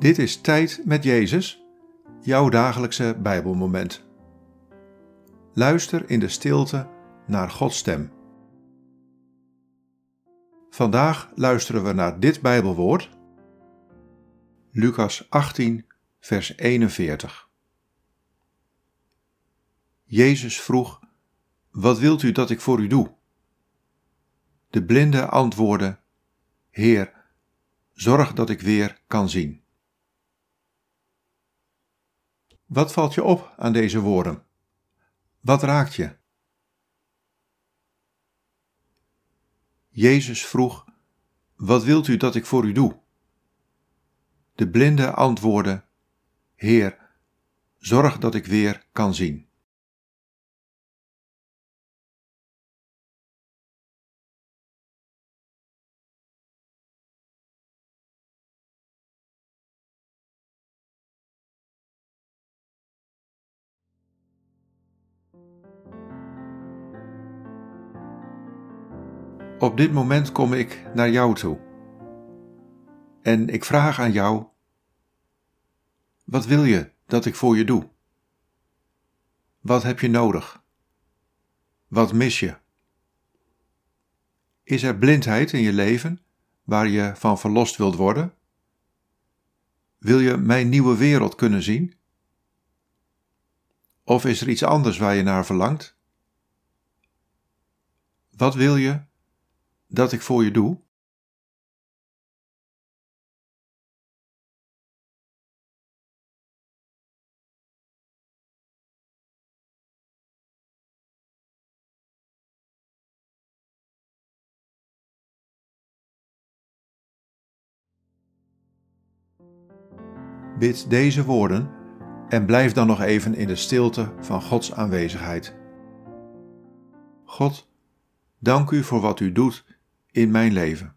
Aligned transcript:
Dit 0.00 0.18
is 0.18 0.40
Tijd 0.40 0.82
met 0.84 1.04
Jezus, 1.04 1.64
jouw 2.20 2.48
dagelijkse 2.48 3.16
Bijbelmoment. 3.22 4.04
Luister 5.52 6.10
in 6.10 6.20
de 6.20 6.28
stilte 6.28 6.88
naar 7.26 7.50
Gods 7.50 7.78
stem. 7.78 8.12
Vandaag 10.70 11.30
luisteren 11.34 11.84
we 11.84 11.92
naar 11.92 12.20
dit 12.20 12.40
Bijbelwoord, 12.40 13.10
Lucas 14.70 15.30
18, 15.30 15.86
vers 16.20 16.56
41. 16.56 17.48
Jezus 20.04 20.60
vroeg: 20.60 21.00
Wat 21.70 21.98
wilt 21.98 22.22
u 22.22 22.32
dat 22.32 22.50
ik 22.50 22.60
voor 22.60 22.80
u 22.80 22.86
doe? 22.86 23.14
De 24.70 24.84
blinde 24.84 25.26
antwoordde: 25.26 25.98
Heer, 26.70 27.12
zorg 27.92 28.32
dat 28.32 28.50
ik 28.50 28.60
weer 28.60 29.00
kan 29.06 29.28
zien. 29.28 29.68
Wat 32.70 32.92
valt 32.92 33.14
je 33.14 33.22
op 33.22 33.54
aan 33.56 33.72
deze 33.72 34.00
woorden? 34.00 34.44
Wat 35.40 35.62
raakt 35.62 35.94
je? 35.94 36.16
Jezus 39.88 40.46
vroeg: 40.46 40.84
Wat 41.54 41.84
wilt 41.84 42.08
u 42.08 42.16
dat 42.16 42.34
ik 42.34 42.46
voor 42.46 42.64
u 42.64 42.72
doe? 42.72 43.00
De 44.54 44.70
blinde 44.70 45.10
antwoordde: 45.10 45.84
Heer, 46.54 46.98
zorg 47.78 48.18
dat 48.18 48.34
ik 48.34 48.46
weer 48.46 48.86
kan 48.92 49.14
zien. 49.14 49.48
Op 69.58 69.76
dit 69.76 69.92
moment 69.92 70.32
kom 70.32 70.52
ik 70.52 70.86
naar 70.94 71.10
jou 71.10 71.34
toe. 71.34 71.58
En 73.22 73.48
ik 73.48 73.64
vraag 73.64 74.00
aan 74.00 74.12
jou: 74.12 74.44
wat 76.24 76.46
wil 76.46 76.64
je 76.64 76.90
dat 77.06 77.26
ik 77.26 77.34
voor 77.34 77.56
je 77.56 77.64
doe? 77.64 77.88
Wat 79.60 79.82
heb 79.82 80.00
je 80.00 80.08
nodig? 80.08 80.62
Wat 81.88 82.12
mis 82.12 82.40
je? 82.40 82.56
Is 84.62 84.82
er 84.82 84.98
blindheid 84.98 85.52
in 85.52 85.60
je 85.60 85.72
leven 85.72 86.20
waar 86.64 86.88
je 86.88 87.12
van 87.16 87.38
verlost 87.38 87.76
wilt 87.76 87.96
worden? 87.96 88.34
Wil 89.98 90.20
je 90.20 90.36
mijn 90.36 90.68
nieuwe 90.68 90.96
wereld 90.96 91.34
kunnen 91.34 91.62
zien? 91.62 91.94
Of 94.10 94.24
is 94.24 94.40
er 94.40 94.48
iets 94.48 94.62
anders 94.62 94.98
waar 94.98 95.14
je 95.14 95.22
naar 95.22 95.46
verlangt? 95.46 95.96
Wat 98.36 98.54
wil 98.54 98.76
je 98.76 99.00
dat 99.86 100.12
ik 100.12 100.20
voor 100.20 100.44
je 100.44 100.50
doe? 100.50 100.80
Bid 120.58 120.90
deze 120.90 121.24
woorden 121.24 121.79
en 122.30 122.46
blijf 122.46 122.72
dan 122.72 122.86
nog 122.86 123.00
even 123.00 123.34
in 123.34 123.46
de 123.46 123.56
stilte 123.56 124.12
van 124.20 124.42
Gods 124.42 124.72
aanwezigheid. 124.72 125.56
God, 127.24 127.70
dank 128.38 128.70
u 128.70 128.82
voor 128.82 129.00
wat 129.00 129.20
u 129.20 129.32
doet 129.32 129.64
in 130.10 130.30
mijn 130.30 130.52
leven. 130.52 130.96